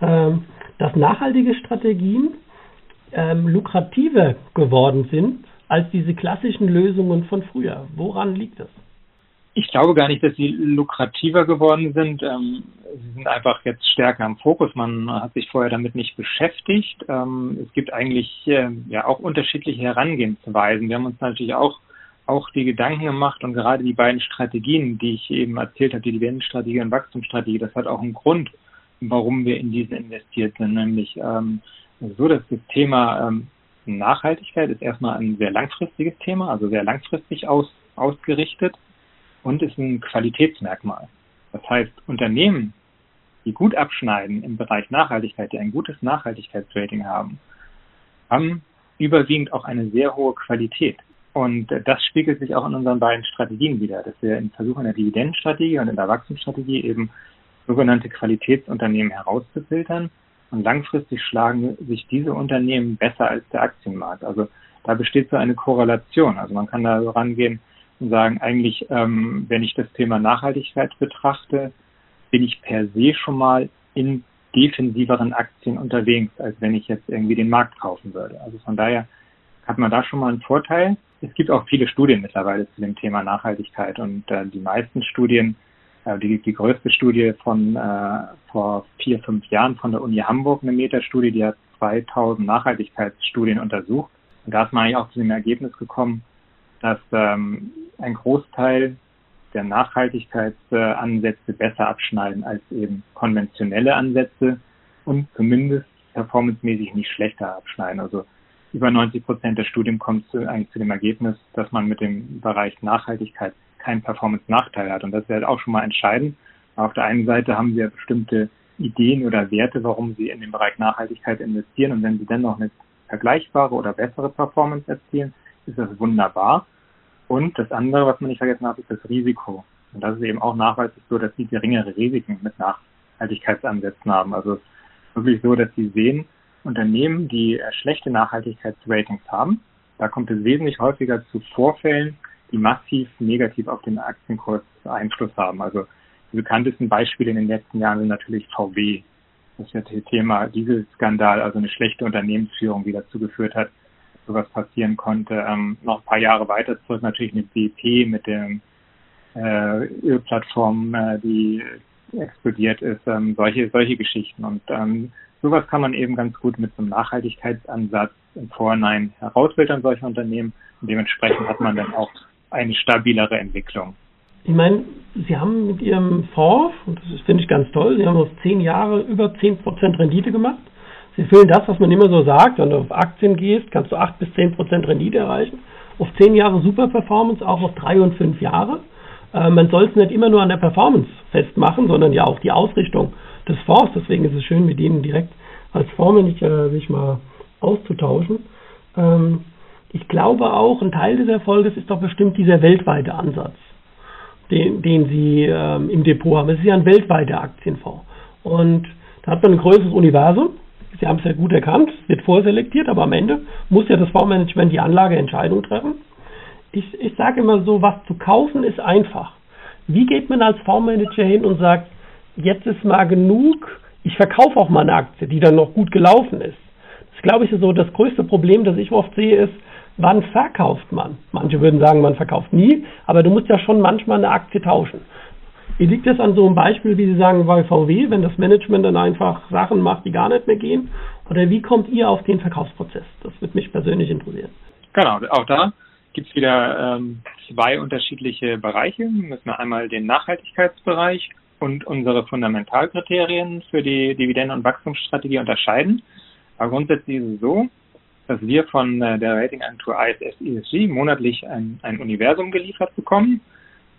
ähm, 0.00 0.44
dass 0.78 0.94
nachhaltige 0.94 1.54
Strategien 1.54 2.34
ähm, 3.12 3.48
lukrativer 3.48 4.36
geworden 4.54 5.08
sind 5.10 5.44
als 5.68 5.90
diese 5.90 6.14
klassischen 6.14 6.68
Lösungen 6.68 7.24
von 7.24 7.42
früher. 7.42 7.86
Woran 7.96 8.36
liegt 8.36 8.60
das? 8.60 8.68
Ich 9.60 9.68
glaube 9.68 9.94
gar 9.94 10.08
nicht, 10.08 10.22
dass 10.22 10.34
sie 10.36 10.48
lukrativer 10.48 11.44
geworden 11.44 11.92
sind. 11.92 12.22
Ähm, 12.22 12.62
sie 12.94 13.10
sind 13.10 13.26
einfach 13.26 13.62
jetzt 13.66 13.86
stärker 13.92 14.24
im 14.24 14.38
Fokus. 14.38 14.74
Man 14.74 15.10
hat 15.12 15.34
sich 15.34 15.50
vorher 15.50 15.70
damit 15.70 15.94
nicht 15.94 16.16
beschäftigt. 16.16 17.04
Ähm, 17.08 17.58
es 17.62 17.70
gibt 17.74 17.92
eigentlich 17.92 18.46
äh, 18.46 18.70
ja 18.88 19.04
auch 19.04 19.18
unterschiedliche 19.18 19.82
Herangehensweisen. 19.82 20.88
Wir 20.88 20.96
haben 20.96 21.04
uns 21.04 21.20
natürlich 21.20 21.52
auch 21.52 21.78
auch 22.24 22.48
die 22.50 22.64
Gedanken 22.64 23.04
gemacht 23.04 23.44
und 23.44 23.52
gerade 23.52 23.84
die 23.84 23.92
beiden 23.92 24.20
Strategien, 24.20 24.98
die 24.98 25.14
ich 25.14 25.30
eben 25.30 25.56
erzählt 25.58 25.92
habe, 25.92 26.02
die 26.02 26.12
Dividendenstrategie 26.12 26.80
und 26.80 26.92
Wachstumsstrategie, 26.92 27.58
das 27.58 27.74
hat 27.74 27.88
auch 27.88 28.00
einen 28.00 28.14
Grund, 28.14 28.50
warum 29.00 29.44
wir 29.44 29.58
in 29.58 29.72
diesen 29.72 29.96
investiert 29.96 30.56
sind, 30.56 30.74
nämlich 30.74 31.16
ähm, 31.16 31.60
so, 32.16 32.28
dass 32.28 32.42
das 32.48 32.60
Thema 32.72 33.26
ähm, 33.26 33.48
Nachhaltigkeit 33.84 34.70
ist 34.70 34.80
erstmal 34.80 35.18
ein 35.18 35.38
sehr 35.38 35.50
langfristiges 35.50 36.16
Thema, 36.18 36.50
also 36.50 36.68
sehr 36.68 36.84
langfristig 36.84 37.48
aus, 37.48 37.68
ausgerichtet 37.96 38.76
und 39.42 39.62
ist 39.62 39.78
ein 39.78 40.00
Qualitätsmerkmal. 40.00 41.08
Das 41.52 41.68
heißt, 41.68 41.92
Unternehmen, 42.06 42.72
die 43.44 43.52
gut 43.52 43.74
abschneiden 43.74 44.42
im 44.42 44.56
Bereich 44.56 44.90
Nachhaltigkeit, 44.90 45.52
die 45.52 45.58
ein 45.58 45.72
gutes 45.72 45.96
Nachhaltigkeitsrating 46.02 47.04
haben, 47.04 47.38
haben 48.28 48.62
überwiegend 48.98 49.52
auch 49.52 49.64
eine 49.64 49.88
sehr 49.90 50.14
hohe 50.14 50.34
Qualität. 50.34 50.98
Und 51.32 51.68
das 51.84 52.04
spiegelt 52.04 52.40
sich 52.40 52.54
auch 52.54 52.66
in 52.66 52.74
unseren 52.74 52.98
beiden 52.98 53.24
Strategien 53.24 53.80
wieder, 53.80 54.02
dass 54.02 54.14
wir 54.20 54.36
in 54.36 54.50
Versuchen 54.50 54.84
der 54.84 54.92
Dividendenstrategie 54.92 55.78
und 55.78 55.88
in 55.88 55.96
der 55.96 56.08
Wachstumsstrategie 56.08 56.84
eben 56.84 57.10
sogenannte 57.66 58.08
Qualitätsunternehmen 58.08 59.12
herauszufiltern. 59.12 60.10
Und 60.50 60.64
langfristig 60.64 61.22
schlagen 61.22 61.76
sich 61.86 62.06
diese 62.08 62.32
Unternehmen 62.34 62.96
besser 62.96 63.30
als 63.30 63.44
der 63.52 63.62
Aktienmarkt. 63.62 64.24
Also 64.24 64.48
da 64.82 64.94
besteht 64.94 65.30
so 65.30 65.36
eine 65.36 65.54
Korrelation. 65.54 66.38
Also 66.38 66.54
man 66.54 66.66
kann 66.66 66.82
da 66.82 67.00
so 67.00 67.10
rangehen, 67.10 67.60
sagen, 68.08 68.38
eigentlich, 68.40 68.86
ähm, 68.90 69.44
wenn 69.48 69.62
ich 69.62 69.74
das 69.74 69.90
Thema 69.92 70.18
Nachhaltigkeit 70.18 70.98
betrachte, 70.98 71.72
bin 72.30 72.42
ich 72.42 72.62
per 72.62 72.86
se 72.88 73.14
schon 73.14 73.36
mal 73.36 73.68
in 73.94 74.24
defensiveren 74.54 75.32
Aktien 75.32 75.78
unterwegs, 75.78 76.32
als 76.40 76.56
wenn 76.60 76.74
ich 76.74 76.88
jetzt 76.88 77.08
irgendwie 77.08 77.34
den 77.34 77.50
Markt 77.50 77.78
kaufen 77.78 78.14
würde. 78.14 78.40
Also 78.40 78.58
von 78.58 78.76
daher 78.76 79.06
hat 79.66 79.78
man 79.78 79.90
da 79.90 80.02
schon 80.02 80.20
mal 80.20 80.32
einen 80.32 80.40
Vorteil. 80.40 80.96
Es 81.20 81.32
gibt 81.34 81.50
auch 81.50 81.66
viele 81.68 81.86
Studien 81.86 82.22
mittlerweile 82.22 82.66
zu 82.74 82.80
dem 82.80 82.96
Thema 82.96 83.22
Nachhaltigkeit 83.22 83.98
und 83.98 84.28
äh, 84.30 84.46
die 84.46 84.60
meisten 84.60 85.02
Studien, 85.02 85.54
äh, 86.04 86.18
die, 86.18 86.40
die 86.40 86.52
größte 86.52 86.90
Studie 86.90 87.34
von 87.44 87.76
äh, 87.76 88.20
vor 88.50 88.86
vier, 88.98 89.20
fünf 89.20 89.44
Jahren 89.46 89.76
von 89.76 89.92
der 89.92 90.02
Uni 90.02 90.16
Hamburg, 90.16 90.62
eine 90.62 90.72
Metastudie, 90.72 91.30
die 91.30 91.44
hat 91.44 91.56
2000 91.78 92.46
Nachhaltigkeitsstudien 92.46 93.58
untersucht. 93.58 94.10
Und 94.46 94.54
da 94.54 94.64
ist 94.64 94.72
man 94.72 94.84
eigentlich 94.84 94.96
auch 94.96 95.10
zu 95.10 95.18
dem 95.18 95.30
Ergebnis 95.30 95.76
gekommen, 95.76 96.22
dass 96.80 96.98
ähm, 97.12 97.70
ein 97.98 98.14
Großteil 98.14 98.96
der 99.54 99.64
Nachhaltigkeitsansätze 99.64 101.52
besser 101.52 101.88
abschneiden 101.88 102.44
als 102.44 102.62
eben 102.70 103.02
konventionelle 103.14 103.94
Ansätze 103.94 104.60
und 105.04 105.26
zumindest 105.34 105.86
performancemäßig 106.14 106.94
nicht 106.94 107.10
schlechter 107.10 107.56
abschneiden. 107.56 108.00
Also 108.00 108.24
über 108.72 108.90
90 108.90 109.24
Prozent 109.24 109.58
der 109.58 109.64
Studien 109.64 109.98
kommen 109.98 110.24
zu, 110.30 110.48
eigentlich 110.48 110.70
zu 110.70 110.78
dem 110.78 110.90
Ergebnis, 110.90 111.36
dass 111.54 111.70
man 111.72 111.86
mit 111.86 112.00
dem 112.00 112.40
Bereich 112.40 112.80
Nachhaltigkeit 112.82 113.52
keinen 113.78 114.02
Performance-Nachteil 114.02 114.90
hat. 114.90 115.02
Und 115.02 115.12
das 115.12 115.22
ist 115.22 115.30
halt 115.30 115.44
auch 115.44 115.58
schon 115.60 115.72
mal 115.72 115.82
entscheidend. 115.82 116.36
Auf 116.76 116.92
der 116.94 117.04
einen 117.04 117.26
Seite 117.26 117.56
haben 117.56 117.74
wir 117.74 117.88
bestimmte 117.88 118.48
Ideen 118.78 119.26
oder 119.26 119.50
Werte, 119.50 119.82
warum 119.82 120.14
sie 120.14 120.30
in 120.30 120.40
den 120.40 120.52
Bereich 120.52 120.78
Nachhaltigkeit 120.78 121.40
investieren. 121.40 121.92
Und 121.92 122.02
wenn 122.02 122.18
sie 122.18 122.26
dann 122.26 122.42
noch 122.42 122.60
eine 122.60 122.70
vergleichbare 123.08 123.74
oder 123.74 123.92
bessere 123.92 124.28
Performance 124.30 124.88
erzielen, 124.88 125.34
ist 125.70 125.78
das 125.78 125.98
wunderbar. 125.98 126.66
Und 127.28 127.58
das 127.58 127.70
andere, 127.70 128.06
was 128.06 128.20
man 128.20 128.28
nicht 128.28 128.38
vergessen 128.38 128.64
darf, 128.64 128.78
ist 128.78 128.90
das 128.90 128.98
Risiko. 129.08 129.64
Und 129.92 130.02
das 130.02 130.16
ist 130.16 130.22
eben 130.22 130.42
auch 130.42 130.54
nachweislich 130.54 131.02
so, 131.08 131.18
dass 131.18 131.34
sie 131.36 131.46
geringere 131.46 131.96
Risiken 131.96 132.38
mit 132.42 132.54
Nachhaltigkeitsansätzen 132.58 134.10
haben. 134.10 134.34
Also 134.34 134.60
wirklich 135.14 135.40
so, 135.42 135.54
dass 135.54 135.68
sie 135.76 135.88
sehen, 135.90 136.26
Unternehmen, 136.64 137.28
die 137.28 137.58
äh, 137.58 137.72
schlechte 137.72 138.10
Nachhaltigkeitsratings 138.10 139.22
haben, 139.28 139.60
da 139.98 140.08
kommt 140.08 140.30
es 140.30 140.42
wesentlich 140.44 140.78
häufiger 140.78 141.24
zu 141.28 141.40
Vorfällen, 141.54 142.16
die 142.52 142.58
massiv 142.58 143.08
negativ 143.18 143.68
auf 143.68 143.82
den 143.82 143.98
Aktienkurs 143.98 144.62
Einfluss 144.84 145.30
haben. 145.36 145.62
Also 145.62 145.86
die 146.32 146.36
bekanntesten 146.36 146.88
Beispiele 146.88 147.30
in 147.30 147.36
den 147.36 147.48
letzten 147.48 147.80
Jahren 147.80 148.00
sind 148.00 148.08
natürlich 148.08 148.46
VW. 148.54 149.02
Das 149.58 149.66
ist 149.66 149.74
ja 149.74 149.80
das 149.82 150.04
Thema 150.04 150.46
Dieselskandal, 150.46 151.42
also 151.42 151.58
eine 151.58 151.68
schlechte 151.68 152.04
Unternehmensführung, 152.04 152.84
die 152.84 152.92
dazu 152.92 153.18
geführt 153.18 153.54
hat, 153.54 153.70
sowas 154.30 154.48
passieren 154.50 154.96
konnte. 154.96 155.44
Ähm, 155.46 155.76
noch 155.82 156.00
ein 156.00 156.04
paar 156.04 156.18
Jahre 156.18 156.48
weiter 156.48 156.78
zurück 156.86 157.02
natürlich 157.02 157.34
mit 157.34 157.52
BP, 157.52 158.06
mit 158.06 158.26
der 158.26 158.50
äh, 159.34 159.86
Ölplattform, 160.02 160.94
äh, 160.94 161.18
die 161.18 161.62
explodiert 162.18 162.82
ist, 162.82 163.06
ähm, 163.06 163.34
solche, 163.36 163.68
solche 163.70 163.96
Geschichten. 163.96 164.44
Und 164.44 164.62
ähm, 164.68 165.12
sowas 165.42 165.66
kann 165.68 165.80
man 165.80 165.94
eben 165.94 166.16
ganz 166.16 166.38
gut 166.38 166.58
mit 166.58 166.74
so 166.76 166.82
einem 166.82 166.90
Nachhaltigkeitsansatz 166.90 168.12
im 168.34 168.48
Vorhinein 168.50 169.12
herausfiltern, 169.18 169.82
solche 169.82 170.06
Unternehmen. 170.06 170.52
Und 170.80 170.90
dementsprechend 170.90 171.48
hat 171.48 171.60
man 171.60 171.76
dann 171.76 171.94
auch 171.94 172.10
eine 172.50 172.74
stabilere 172.74 173.38
Entwicklung. 173.38 173.94
Ich 174.44 174.54
meine, 174.54 174.84
Sie 175.14 175.36
haben 175.36 175.66
mit 175.66 175.82
Ihrem 175.82 176.24
Fonds, 176.34 176.74
und 176.86 177.00
das 177.12 177.20
finde 177.22 177.42
ich 177.42 177.48
ganz 177.48 177.70
toll, 177.72 177.96
Sie 177.96 178.06
haben 178.06 178.16
aus 178.16 178.28
zehn 178.42 178.60
Jahre 178.60 179.02
über 179.02 179.26
10% 179.26 179.98
Rendite 179.98 180.32
gemacht. 180.32 180.58
Sie 181.16 181.22
erfüllen 181.22 181.48
das, 181.48 181.66
was 181.66 181.78
man 181.78 181.90
immer 181.90 182.08
so 182.08 182.22
sagt, 182.22 182.58
wenn 182.58 182.70
du 182.70 182.78
auf 182.78 182.92
Aktien 182.92 183.36
gehst, 183.36 183.70
kannst 183.70 183.92
du 183.92 183.96
8 183.96 184.18
bis 184.18 184.28
10% 184.30 184.86
Rendite 184.86 185.18
erreichen. 185.18 185.58
Auf 185.98 186.08
zehn 186.18 186.34
Jahre 186.34 186.62
super 186.62 186.88
Performance, 186.88 187.46
auch 187.46 187.60
auf 187.60 187.74
drei 187.74 188.00
und 188.00 188.14
fünf 188.14 188.40
Jahre. 188.40 188.80
Äh, 189.34 189.50
man 189.50 189.68
soll 189.68 189.86
es 189.86 189.96
nicht 189.96 190.12
immer 190.12 190.28
nur 190.28 190.40
an 190.40 190.48
der 190.48 190.56
Performance 190.56 191.08
festmachen, 191.30 191.88
sondern 191.88 192.12
ja 192.12 192.24
auch 192.24 192.38
die 192.40 192.52
Ausrichtung 192.52 193.12
des 193.48 193.58
Fonds. 193.66 193.92
Deswegen 193.94 194.24
ist 194.24 194.34
es 194.34 194.44
schön, 194.44 194.64
mit 194.66 194.80
Ihnen 194.80 195.02
direkt 195.02 195.32
als 195.72 195.88
Fondsmanager 195.96 196.66
äh, 196.66 196.70
sich 196.70 196.88
mal 196.88 197.18
auszutauschen. 197.60 198.44
Ähm, 198.96 199.44
ich 199.92 200.06
glaube 200.08 200.52
auch, 200.52 200.80
ein 200.82 200.92
Teil 200.92 201.16
des 201.16 201.28
Erfolges 201.28 201.76
ist 201.76 201.90
doch 201.90 202.00
bestimmt 202.00 202.36
dieser 202.36 202.62
weltweite 202.62 203.14
Ansatz, 203.14 203.56
den, 204.50 204.82
den 204.82 205.08
Sie 205.08 205.44
ähm, 205.44 205.90
im 205.90 206.04
Depot 206.04 206.38
haben. 206.38 206.48
Es 206.50 206.58
ist 206.58 206.64
ja 206.64 206.74
ein 206.74 206.84
weltweiter 206.84 207.42
Aktienfonds. 207.42 208.04
Und 208.42 208.86
da 209.22 209.32
hat 209.32 209.42
man 209.42 209.52
ein 209.52 209.58
größeres 209.58 209.92
Universum. 209.92 210.50
Sie 210.98 211.06
haben 211.06 211.18
es 211.18 211.24
ja 211.24 211.32
gut 211.32 211.52
erkannt, 211.52 211.90
wird 212.08 212.22
vorselektiert, 212.22 212.88
aber 212.88 213.04
am 213.04 213.12
Ende 213.12 213.40
muss 213.68 213.88
ja 213.88 213.96
das 213.96 214.08
Fondsmanagement 214.10 214.72
die 214.72 214.80
Anlageentscheidung 214.80 215.62
treffen. 215.62 215.94
Ich, 216.72 216.84
ich 217.00 217.14
sage 217.16 217.40
immer 217.40 217.62
so, 217.62 217.80
was 217.82 217.94
zu 218.06 218.14
kaufen 218.14 218.64
ist 218.64 218.80
einfach. 218.80 219.32
Wie 219.86 220.06
geht 220.06 220.30
man 220.30 220.42
als 220.42 220.58
Fondsmanager 220.60 221.24
hin 221.24 221.44
und 221.44 221.58
sagt, 221.58 221.88
jetzt 222.36 222.66
ist 222.66 222.84
mal 222.84 223.04
genug, 223.04 223.80
ich 224.02 224.16
verkaufe 224.16 224.56
auch 224.56 224.68
mal 224.68 224.82
eine 224.82 224.94
Aktie, 224.94 225.26
die 225.26 225.40
dann 225.40 225.56
noch 225.56 225.74
gut 225.74 225.90
gelaufen 225.90 226.40
ist. 226.40 226.58
Das 227.12 227.22
glaube 227.22 227.44
ich 227.44 227.52
ist 227.52 227.60
so 227.60 227.72
das 227.72 227.92
größte 227.92 228.24
Problem, 228.24 228.64
das 228.64 228.76
ich 228.76 228.92
oft 228.92 229.14
sehe, 229.14 229.36
ist, 229.36 229.52
wann 229.96 230.22
verkauft 230.22 230.90
man? 230.92 231.18
Manche 231.32 231.60
würden 231.60 231.80
sagen, 231.80 232.00
man 232.00 232.14
verkauft 232.14 232.52
nie, 232.52 232.84
aber 233.06 233.22
du 233.22 233.30
musst 233.30 233.48
ja 233.48 233.58
schon 233.58 233.80
manchmal 233.80 234.18
eine 234.18 234.30
Aktie 234.30 234.60
tauschen. 234.60 235.00
Wie 235.80 235.86
liegt 235.86 236.06
das 236.06 236.20
an 236.20 236.34
so 236.34 236.44
einem 236.44 236.54
Beispiel, 236.54 236.98
wie 236.98 237.06
Sie 237.06 237.16
sagen, 237.16 237.46
bei 237.46 237.64
VW, 237.64 238.10
wenn 238.10 238.20
das 238.20 238.36
Management 238.36 238.84
dann 238.84 238.98
einfach 238.98 239.50
Sachen 239.50 239.80
macht, 239.80 240.04
die 240.04 240.10
gar 240.10 240.28
nicht 240.28 240.46
mehr 240.46 240.56
gehen? 240.56 240.90
Oder 241.30 241.48
wie 241.48 241.62
kommt 241.62 241.88
ihr 241.88 242.06
auf 242.06 242.22
den 242.24 242.38
Verkaufsprozess? 242.38 243.06
Das 243.22 243.32
würde 243.40 243.56
mich 243.56 243.72
persönlich 243.72 244.10
interessieren. 244.10 244.50
Genau, 244.92 245.20
auch 245.30 245.46
da 245.46 245.72
gibt 246.12 246.28
es 246.28 246.34
wieder 246.34 246.96
ähm, 246.98 247.22
zwei 247.48 247.80
unterschiedliche 247.80 248.58
Bereiche. 248.58 249.04
Wir 249.04 249.28
müssen 249.30 249.48
einmal 249.48 249.88
den 249.88 250.04
Nachhaltigkeitsbereich 250.04 251.30
und 251.60 251.86
unsere 251.86 252.26
Fundamentalkriterien 252.26 253.62
für 253.70 253.82
die 253.82 254.14
Dividenden- 254.14 254.58
und 254.58 254.64
Wachstumsstrategie 254.64 255.38
unterscheiden. 255.38 256.02
Aber 256.58 256.68
grundsätzlich 256.68 257.16
ist 257.16 257.36
es 257.36 257.40
so, 257.40 257.68
dass 258.28 258.38
wir 258.42 258.64
von 258.64 259.00
äh, 259.00 259.18
der 259.18 259.34
Ratingagentur 259.34 259.96
ISS 259.98 260.42
ESG 260.42 260.88
monatlich 260.88 261.48
ein, 261.48 261.80
ein 261.80 262.00
Universum 262.00 262.50
geliefert 262.50 262.94
bekommen 262.96 263.40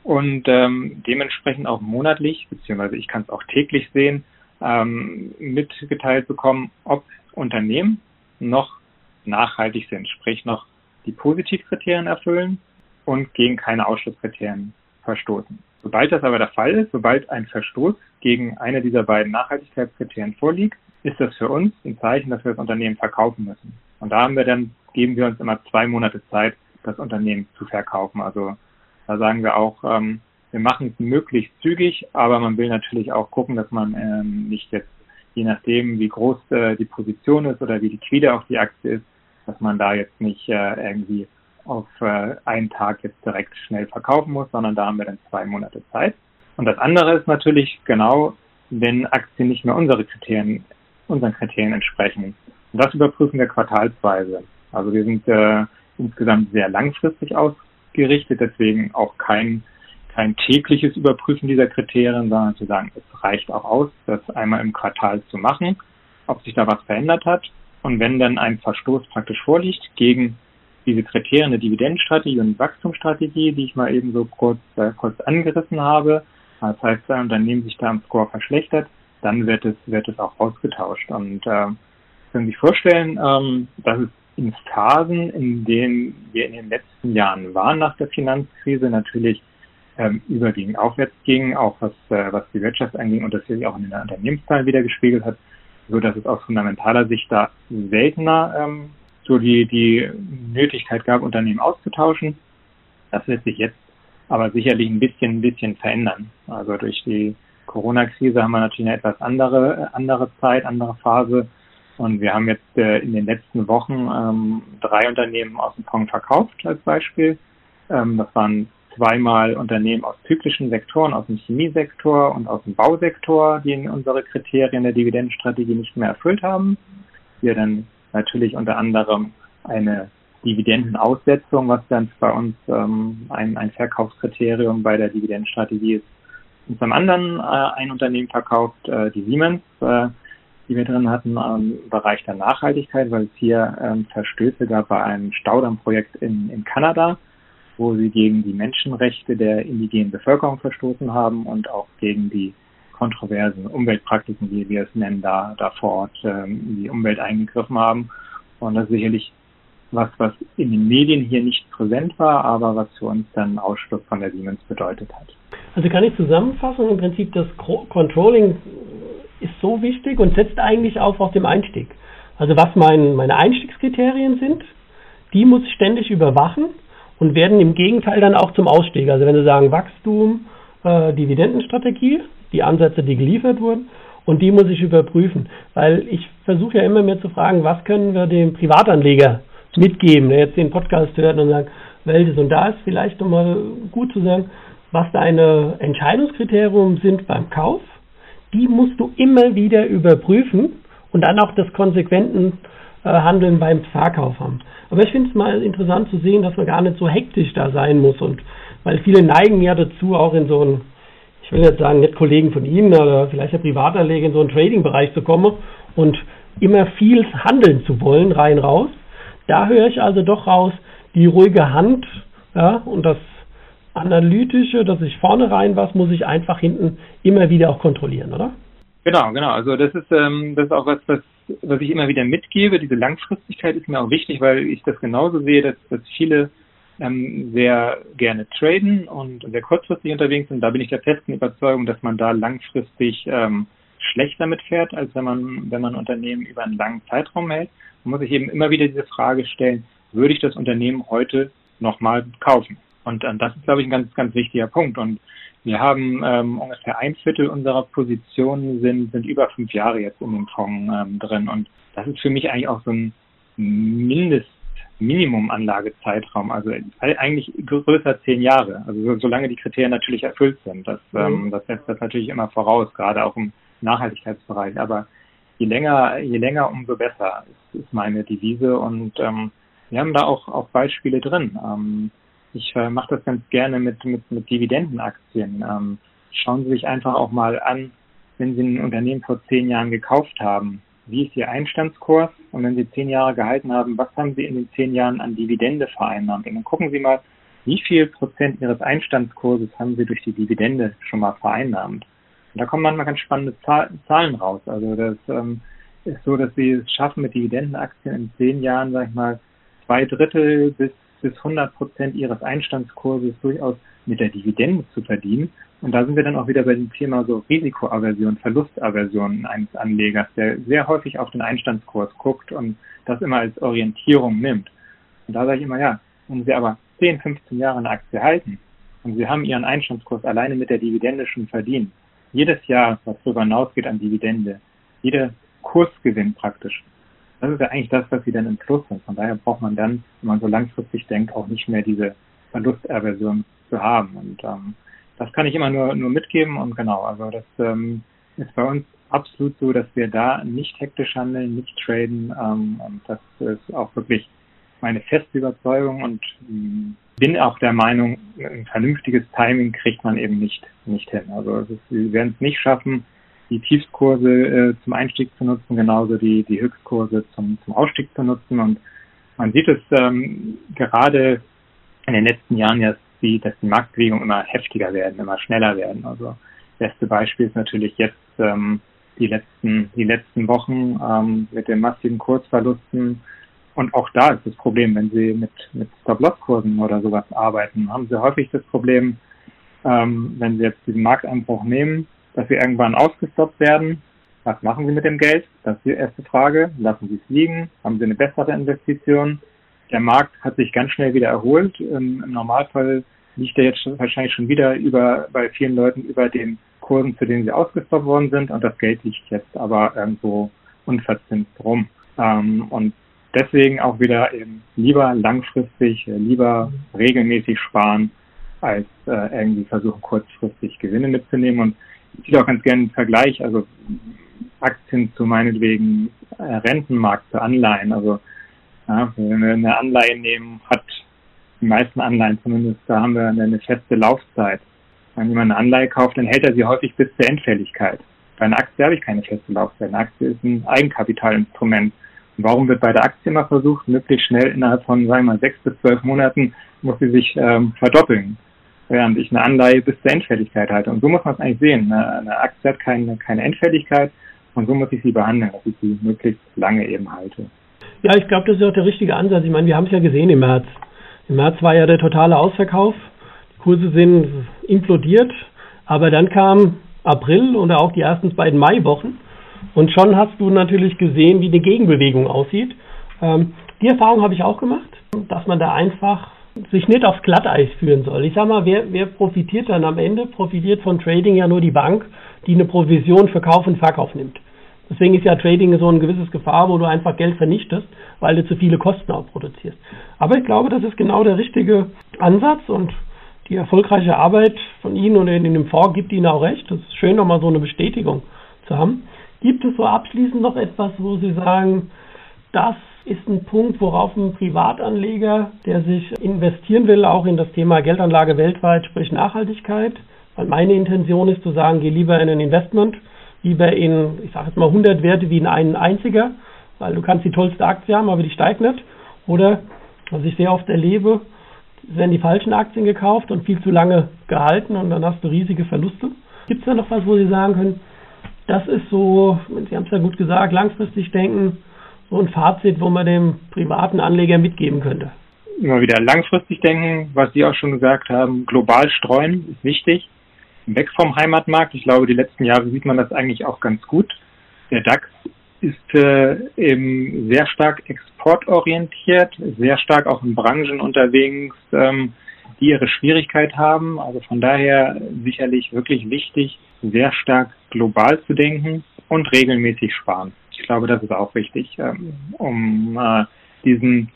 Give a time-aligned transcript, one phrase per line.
[0.03, 4.23] und ähm, dementsprechend auch monatlich, beziehungsweise ich kann es auch täglich sehen,
[4.61, 7.03] ähm, mitgeteilt bekommen, ob
[7.33, 8.01] Unternehmen
[8.39, 8.79] noch
[9.25, 10.65] nachhaltig sind, sprich noch
[11.05, 12.59] die Positivkriterien erfüllen
[13.05, 15.59] und gegen keine Ausschlusskriterien verstoßen.
[15.81, 20.77] Sobald das aber der Fall ist, sobald ein Verstoß gegen eine dieser beiden Nachhaltigkeitskriterien vorliegt,
[21.03, 23.73] ist das für uns ein Zeichen, dass wir das Unternehmen verkaufen müssen.
[23.99, 27.65] Und da haben wir dann, geben wir uns immer zwei Monate Zeit, das Unternehmen zu
[27.65, 28.21] verkaufen.
[28.21, 28.55] Also
[29.07, 33.31] da sagen wir auch, ähm, wir machen es möglichst zügig, aber man will natürlich auch
[33.31, 34.89] gucken, dass man ähm, nicht jetzt,
[35.33, 39.05] je nachdem, wie groß äh, die Position ist oder wie liquide auch die Aktie ist,
[39.45, 41.27] dass man da jetzt nicht äh, irgendwie
[41.65, 45.45] auf äh, einen Tag jetzt direkt schnell verkaufen muss, sondern da haben wir dann zwei
[45.45, 46.15] Monate Zeit.
[46.57, 48.35] Und das andere ist natürlich genau,
[48.69, 50.65] wenn Aktien nicht mehr unsere Kriterien,
[51.07, 52.35] unseren Kriterien entsprechen.
[52.73, 54.43] Und das überprüfen wir quartalsweise.
[54.71, 55.65] Also wir sind äh,
[55.97, 59.63] insgesamt sehr langfristig ausgerichtet, deswegen auch kein,
[60.13, 64.73] kein tägliches Überprüfen dieser Kriterien, sondern zu sagen, es reicht auch aus, das einmal im
[64.73, 65.77] Quartal zu machen,
[66.27, 67.43] ob sich da was verändert hat.
[67.83, 70.37] Und wenn dann ein Verstoß praktisch vorliegt gegen
[70.85, 75.79] diese Kriterien der Dividendenstrategie und Wachstumsstrategie, die ich mal eben so kurz, äh, kurz angerissen
[75.79, 76.23] habe,
[76.59, 78.87] das heißt, ein Unternehmen sich da am Score verschlechtert,
[79.21, 81.09] dann wird es, wird es auch ausgetauscht.
[81.09, 81.67] Und äh,
[82.31, 87.53] können sich vorstellen, ähm, dass es in Phasen, in denen wir in den letzten Jahren
[87.53, 89.41] waren nach der Finanzkrise, natürlich
[89.97, 93.77] ähm, überwiegend aufwärts ging, auch was, äh, was die Wirtschaft anging und das sich auch
[93.77, 95.37] in den Unternehmenszahlen wieder gespiegelt hat,
[95.89, 98.89] so dass es aus fundamentaler Sicht da seltener ähm,
[99.23, 100.09] so die, die
[100.53, 102.37] Nötigkeit gab, Unternehmen auszutauschen.
[103.11, 103.77] Das wird sich jetzt
[104.29, 106.29] aber sicherlich ein bisschen, ein bisschen verändern.
[106.47, 107.35] Also durch die
[107.65, 111.47] Corona-Krise haben wir natürlich eine etwas andere, andere Zeit, andere Phase
[112.01, 116.09] und wir haben jetzt äh, in den letzten Wochen ähm, drei Unternehmen aus dem Fonds
[116.09, 117.37] verkauft als Beispiel.
[117.91, 123.59] Ähm, das waren zweimal Unternehmen aus zyklischen Sektoren, aus dem Chemiesektor und aus dem Bausektor,
[123.59, 126.75] die unsere Kriterien der Dividendenstrategie nicht mehr erfüllt haben.
[127.41, 130.09] Wir dann natürlich unter anderem eine
[130.43, 136.05] Dividendenaussetzung, was dann bei uns ähm, ein, ein Verkaufskriterium bei der Dividendenstrategie ist.
[136.67, 137.43] Und zum anderen äh,
[137.75, 140.07] ein Unternehmen verkauft, äh, die Siemens, äh,
[140.71, 145.03] die wir drin hatten im Bereich der Nachhaltigkeit, weil es hier ähm, Verstöße gab bei
[145.03, 147.17] einem Staudammprojekt in, in Kanada,
[147.77, 152.53] wo sie gegen die Menschenrechte der indigenen Bevölkerung verstoßen haben und auch gegen die
[152.93, 157.77] kontroversen Umweltpraktiken, wie wir es nennen, da, da vor Ort ähm, in die Umwelt eingegriffen
[157.77, 158.09] haben.
[158.61, 159.33] Und das ist sicherlich
[159.91, 164.01] was, was in den Medien hier nicht präsent war, aber was für uns dann Ausschluss
[164.07, 165.35] von der Siemens bedeutet hat.
[165.75, 168.55] Also kann ich zusammenfassen, im Prinzip das Controlling
[169.41, 171.87] ist so wichtig und setzt eigentlich auf auf dem Einstieg.
[172.37, 174.63] Also was mein, meine Einstiegskriterien sind,
[175.33, 176.65] die muss ich ständig überwachen
[177.19, 179.09] und werden im Gegenteil dann auch zum Ausstieg.
[179.09, 180.45] Also wenn Sie sagen Wachstum,
[180.83, 182.21] äh, Dividendenstrategie,
[182.51, 183.87] die Ansätze, die geliefert wurden,
[184.25, 188.13] und die muss ich überprüfen, weil ich versuche ja immer mehr zu fragen, was können
[188.13, 189.41] wir dem Privatanleger
[189.75, 191.69] mitgeben, der jetzt den Podcast hört und sagt,
[192.05, 193.57] welches und da ist vielleicht nochmal
[193.91, 194.49] gut zu sagen,
[194.91, 197.81] was deine Entscheidungskriterium sind beim Kauf,
[198.53, 202.53] die musst du immer wieder überprüfen und dann auch das konsequenten
[203.03, 204.59] äh, Handeln beim Verkauf haben.
[204.89, 207.71] Aber ich finde es mal interessant zu sehen, dass man gar nicht so hektisch da
[207.71, 208.41] sein muss und
[208.83, 210.81] weil viele neigen ja dazu, auch in so einen,
[211.43, 214.49] ich will jetzt sagen, nicht Kollegen von Ihnen oder vielleicht der Privatanleger in so einen
[214.49, 215.53] Trading-Bereich zu kommen
[215.95, 216.17] und
[216.59, 218.89] immer viel handeln zu wollen, rein raus.
[219.47, 220.73] Da höre ich also doch raus,
[221.13, 222.05] die ruhige Hand
[222.55, 223.17] ja, und das
[223.93, 228.53] Analytische, dass ich vorne rein was, muss ich einfach hinten immer wieder auch kontrollieren, oder?
[229.03, 229.51] Genau, genau.
[229.51, 231.19] Also das ist, ähm, das ist auch was, was,
[231.61, 232.79] was ich immer wieder mitgebe.
[232.79, 236.49] Diese Langfristigkeit ist mir auch wichtig, weil ich das genauso sehe, dass, dass viele
[236.99, 240.61] ähm, sehr gerne traden und sehr kurzfristig unterwegs sind.
[240.61, 243.65] Da bin ich der festen Überzeugung, dass man da langfristig ähm,
[243.99, 247.69] schlechter mitfährt, als wenn man, wenn man Unternehmen über einen langen Zeitraum hält.
[248.03, 252.25] Man muss sich eben immer wieder diese Frage stellen, würde ich das Unternehmen heute nochmal
[252.39, 252.77] kaufen?
[253.03, 254.97] Und äh, das ist, glaube ich, ein ganz, ganz wichtiger Punkt.
[254.97, 255.19] Und
[255.63, 260.31] wir haben ähm, ungefähr ein Viertel unserer Positionen sind, sind über fünf Jahre jetzt in
[260.31, 261.47] dem Fonds ähm, drin.
[261.47, 263.13] Und das ist für mich eigentlich auch so ein
[263.57, 264.49] Mindest
[265.01, 270.87] Minimum-Anlagezeitraum, also eigentlich größer zehn Jahre, also solange die Kriterien natürlich erfüllt sind.
[270.87, 271.19] Das, mhm.
[271.19, 274.79] ähm, das setzt das natürlich immer voraus, gerade auch im Nachhaltigkeitsbereich.
[274.79, 275.07] Aber
[275.57, 279.51] je länger, je länger, umso besser ist, ist meine Devise und ähm,
[279.89, 281.59] wir haben da auch, auch Beispiele drin.
[281.63, 282.11] Ähm,
[282.53, 285.63] ich äh, mache das ganz gerne mit, mit, mit Dividendenaktien.
[285.67, 285.97] Ähm,
[286.31, 287.91] schauen Sie sich einfach auch mal an,
[288.37, 292.29] wenn Sie ein Unternehmen vor zehn Jahren gekauft haben, wie ist Ihr Einstandskurs?
[292.51, 295.35] Und wenn Sie zehn Jahre gehalten haben, was haben Sie in den zehn Jahren an
[295.35, 296.47] Dividende vereinnahmt?
[296.47, 297.19] Und dann gucken Sie mal,
[297.65, 302.05] wie viel Prozent Ihres Einstandskurses haben Sie durch die Dividende schon mal vereinnahmt?
[302.53, 303.55] Und da kommen manchmal ganz spannende
[304.07, 304.61] Zahlen raus.
[304.65, 305.61] Also das ähm,
[306.05, 309.39] ist so, dass Sie es schaffen, mit Dividendenaktien in zehn Jahren, sag ich mal,
[309.85, 315.51] zwei Drittel bis, bis 100 Prozent ihres Einstandskurses durchaus mit der Dividende zu verdienen.
[315.81, 320.27] Und da sind wir dann auch wieder bei dem Thema so Risikoaversion, Verlustaversion eines Anlegers,
[320.35, 324.69] der sehr häufig auf den Einstandskurs guckt und das immer als Orientierung nimmt.
[325.27, 328.59] Und da sage ich immer, ja, wenn Sie aber 10, 15 Jahre eine Aktie halten
[329.03, 331.91] und Sie haben Ihren Einstandskurs alleine mit der Dividende schon verdient,
[332.31, 334.61] jedes Jahr, was darüber hinausgeht an Dividende,
[335.01, 335.31] jeder
[335.63, 336.83] Kursgewinn praktisch,
[337.41, 339.03] das ist ja eigentlich das, was sie dann im Plus sind.
[339.03, 342.15] Von daher braucht man dann, wenn man so langfristig denkt, auch nicht mehr diese
[342.51, 344.15] Verlusterversion zu haben.
[344.15, 344.75] Und ähm,
[345.17, 346.57] das kann ich immer nur, nur mitgeben.
[346.57, 348.03] Und genau, also das ähm,
[348.37, 352.33] ist bei uns absolut so, dass wir da nicht hektisch handeln, nicht traden.
[352.39, 354.29] Ähm, und das ist auch wirklich
[354.81, 360.39] meine feste Überzeugung und ähm, bin auch der Meinung, ein vernünftiges Timing kriegt man eben
[360.39, 361.29] nicht, nicht hin.
[361.31, 363.05] Also ist, wir werden es nicht schaffen,
[363.51, 368.23] die Tiefskurse äh, zum Einstieg zu nutzen, genauso die, die Höchstkurse zum, zum Ausstieg zu
[368.23, 368.59] nutzen.
[368.59, 368.79] Und
[369.37, 371.41] man sieht es ähm, gerade
[372.07, 376.03] in den letzten Jahren ja, dass die Marktbewegungen immer heftiger werden, immer schneller werden.
[376.05, 376.35] Also
[376.79, 378.79] beste Beispiel ist natürlich jetzt ähm,
[379.19, 383.21] die letzten, die letzten Wochen ähm, mit den massiven Kursverlusten.
[383.75, 388.07] Und auch da ist das Problem, wenn Sie mit, mit Stop-Loss-Kursen oder sowas arbeiten, haben
[388.07, 389.17] Sie häufig das Problem,
[389.85, 394.01] ähm, wenn Sie jetzt diesen Markteinbruch nehmen, dass sie irgendwann ausgestoppt werden.
[394.43, 395.45] Was machen sie mit dem Geld?
[395.63, 396.71] Das ist die erste Frage.
[396.79, 397.69] Lassen sie es liegen?
[397.83, 399.39] Haben sie eine bessere Investition?
[399.91, 401.79] Der Markt hat sich ganz schnell wieder erholt.
[401.79, 403.03] Im, Normalfall
[403.35, 407.43] liegt er jetzt wahrscheinlich schon wieder über, bei vielen Leuten über den Kursen, zu denen
[407.43, 408.51] sie ausgestoppt worden sind.
[408.51, 410.49] Und das Geld liegt jetzt aber irgendwo
[410.85, 411.87] unverzinst rum.
[412.17, 412.93] Ähm, und
[413.33, 418.11] deswegen auch wieder eben lieber langfristig, lieber regelmäßig sparen,
[418.61, 421.59] als äh, irgendwie versuchen, kurzfristig Gewinne mitzunehmen.
[421.59, 421.75] Und
[422.25, 423.67] ziehe auch ganz gerne einen Vergleich, also
[424.59, 427.91] Aktien zu meinetwegen äh, Rentenmarkt zu Anleihen.
[427.91, 428.19] Also
[428.87, 430.83] ja, wenn wir eine Anleihe nehmen, hat
[431.61, 434.61] die meisten Anleihen zumindest, da haben wir eine feste Laufzeit.
[435.15, 437.99] Wenn jemand eine Anleihe kauft, dann hält er sie häufig bis zur Endfälligkeit.
[438.37, 439.89] Bei einer Aktie habe ich keine feste Laufzeit.
[439.89, 441.93] Eine Aktie ist ein Eigenkapitalinstrument.
[442.37, 445.39] Und warum wird bei der Aktie immer versucht, möglichst schnell innerhalb von, sagen wir mal,
[445.39, 448.37] sechs bis zwölf Monaten muss sie sich ähm, verdoppeln?
[448.91, 450.91] Während ich eine Anleihe bis zur Endfälligkeit halte.
[450.91, 451.91] Und so muss man es eigentlich sehen.
[451.91, 454.11] Eine, Aktie hat keine, keine Endfälligkeit
[454.53, 457.45] und so muss ich sie behandeln, dass ich sie möglichst lange eben halte.
[458.03, 459.43] Ja, ich glaube, das ist auch der richtige Ansatz.
[459.45, 460.65] Ich meine, wir haben es ja gesehen im März.
[461.29, 462.95] Im März war ja der totale Ausverkauf.
[463.55, 465.31] Die Kurse sind implodiert.
[465.85, 469.17] Aber dann kam April und auch die ersten beiden Maiwochen.
[469.73, 472.75] Und schon hast du natürlich gesehen, wie eine Gegenbewegung aussieht.
[473.21, 474.89] Ähm, die Erfahrung habe ich auch gemacht,
[475.29, 476.31] dass man da einfach
[476.71, 478.25] sich nicht aufs Glatteis führen soll.
[478.25, 480.25] Ich sag mal, wer, wer profitiert dann am Ende?
[480.25, 482.05] Profitiert von Trading ja nur die Bank,
[482.45, 484.39] die eine Provision für Kauf und Verkauf nimmt.
[484.89, 487.87] Deswegen ist ja Trading so ein gewisses Gefahr, wo du einfach Geld vernichtest,
[488.19, 489.77] weil du zu viele Kosten auch produzierst.
[490.19, 491.87] Aber ich glaube, das ist genau der richtige
[492.19, 492.91] Ansatz und
[493.47, 496.69] die erfolgreiche Arbeit von Ihnen und in dem Fonds gibt Ihnen auch recht.
[496.69, 498.23] Das ist schön, nochmal so eine Bestätigung
[498.67, 499.03] zu haben.
[499.41, 501.89] Gibt es so abschließend noch etwas, wo Sie sagen,
[502.51, 507.81] das ist ein Punkt, worauf ein Privatanleger, der sich investieren will, auch in das Thema
[507.81, 509.93] Geldanlage weltweit, sprich Nachhaltigkeit,
[510.35, 512.95] weil meine Intention ist zu sagen, geh lieber in ein Investment,
[513.43, 516.31] lieber in, ich sage jetzt mal 100 Werte wie in einen einziger,
[516.79, 518.83] weil du kannst die tollste Aktie haben, aber die steigt nicht.
[519.27, 519.59] Oder,
[520.11, 521.21] was ich sehr oft erlebe,
[521.83, 525.65] werden die falschen Aktien gekauft und viel zu lange gehalten und dann hast du riesige
[525.65, 526.11] Verluste.
[526.47, 527.79] Gibt es da noch was, wo Sie sagen können,
[528.47, 531.57] das ist so, Sie haben es ja gut gesagt, langfristig denken,
[532.11, 535.11] so ein Fazit, wo man dem privaten Anleger mitgeben könnte?
[535.59, 540.07] Immer wieder langfristig denken, was Sie auch schon gesagt haben, global streuen ist wichtig
[540.75, 541.73] weg vom Heimatmarkt.
[541.75, 544.11] Ich glaube, die letzten Jahre sieht man das eigentlich auch ganz gut.
[544.69, 545.07] Der DAX
[545.61, 552.13] ist äh, eben sehr stark exportorientiert, sehr stark auch in Branchen unterwegs, ähm,
[552.59, 553.99] die ihre Schwierigkeit haben.
[553.99, 560.33] Also von daher sicherlich wirklich wichtig, sehr stark global zu denken und regelmäßig sparen.
[560.51, 563.25] Ich glaube, das ist auch wichtig, ähm, um äh,
[563.63, 564.09] diesen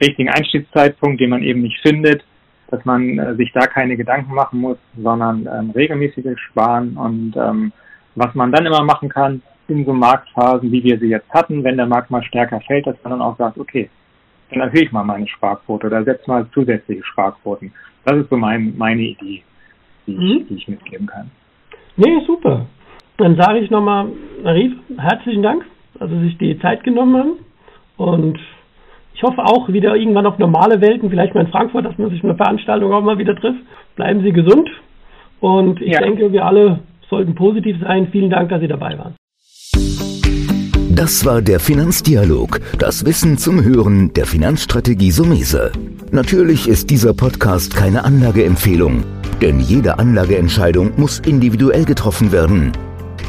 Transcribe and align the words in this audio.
richtigen 0.00 0.28
Einstiegszeitpunkt, 0.28 1.20
den 1.20 1.30
man 1.30 1.42
eben 1.42 1.62
nicht 1.62 1.80
findet, 1.80 2.24
dass 2.68 2.84
man 2.84 3.18
äh, 3.18 3.34
sich 3.34 3.52
da 3.52 3.66
keine 3.66 3.96
Gedanken 3.96 4.34
machen 4.34 4.60
muss, 4.60 4.78
sondern 4.96 5.48
ähm, 5.52 5.70
regelmäßiges 5.70 6.38
Sparen 6.38 6.96
und 6.96 7.36
ähm, 7.36 7.72
was 8.14 8.34
man 8.34 8.52
dann 8.52 8.66
immer 8.66 8.82
machen 8.82 9.08
kann 9.08 9.42
in 9.68 9.84
so 9.84 9.92
Marktphasen, 9.92 10.70
wie 10.72 10.82
wir 10.82 10.98
sie 10.98 11.08
jetzt 11.08 11.30
hatten, 11.30 11.62
wenn 11.62 11.76
der 11.76 11.86
Markt 11.86 12.10
mal 12.10 12.22
stärker 12.24 12.60
fällt, 12.60 12.86
dass 12.86 12.96
man 13.02 13.12
dann 13.12 13.22
auch 13.22 13.36
sagt, 13.38 13.56
okay, 13.58 13.88
dann 14.50 14.60
erhöhe 14.60 14.82
ich 14.82 14.92
mal 14.92 15.04
meine 15.04 15.28
Sparquote 15.28 15.86
oder 15.86 16.04
setze 16.04 16.28
mal 16.28 16.46
zusätzliche 16.52 17.04
Sparquoten. 17.04 17.72
Das 18.04 18.16
ist 18.16 18.30
so 18.30 18.36
mein, 18.36 18.76
meine 18.76 19.02
Idee, 19.02 19.42
die, 20.06 20.12
mhm. 20.12 20.38
ich, 20.40 20.48
die 20.48 20.54
ich 20.56 20.68
mitgeben 20.68 21.06
kann. 21.06 21.30
Nee, 21.96 22.24
super. 22.26 22.66
Dann 23.20 23.36
sage 23.36 23.58
ich 23.58 23.70
nochmal, 23.70 24.06
Arif, 24.44 24.72
herzlichen 24.96 25.42
Dank, 25.42 25.66
dass 25.98 26.08
Sie 26.08 26.20
sich 26.20 26.38
die 26.38 26.58
Zeit 26.58 26.82
genommen 26.84 27.16
haben 27.18 27.32
und 27.98 28.38
ich 29.12 29.22
hoffe 29.22 29.44
auch 29.44 29.68
wieder 29.68 29.94
irgendwann 29.94 30.24
auf 30.24 30.38
normale 30.38 30.80
Welten, 30.80 31.10
vielleicht 31.10 31.34
mal 31.34 31.42
in 31.42 31.50
Frankfurt, 31.50 31.84
dass 31.84 31.98
man 31.98 32.08
sich 32.08 32.24
eine 32.24 32.34
Veranstaltung 32.34 32.90
auch 32.94 33.02
mal 33.02 33.18
wieder 33.18 33.36
trifft. 33.36 33.60
Bleiben 33.94 34.22
Sie 34.22 34.32
gesund 34.32 34.70
und 35.40 35.82
ich 35.82 35.92
ja. 35.92 36.00
denke, 36.00 36.32
wir 36.32 36.46
alle 36.46 36.80
sollten 37.10 37.34
positiv 37.34 37.76
sein. 37.82 38.08
Vielen 38.10 38.30
Dank, 38.30 38.48
dass 38.48 38.62
Sie 38.62 38.68
dabei 38.68 38.96
waren. 38.96 39.14
Das 40.88 41.26
war 41.26 41.42
der 41.42 41.60
Finanzdialog, 41.60 42.60
das 42.78 43.04
Wissen 43.04 43.36
zum 43.36 43.62
Hören 43.62 44.14
der 44.14 44.24
Finanzstrategie 44.24 45.10
Sumese. 45.10 45.72
Natürlich 46.10 46.66
ist 46.68 46.88
dieser 46.88 47.12
Podcast 47.12 47.76
keine 47.76 48.04
Anlageempfehlung, 48.04 49.04
denn 49.42 49.60
jede 49.60 49.98
Anlageentscheidung 49.98 50.92
muss 50.96 51.18
individuell 51.18 51.84
getroffen 51.84 52.32
werden. 52.32 52.72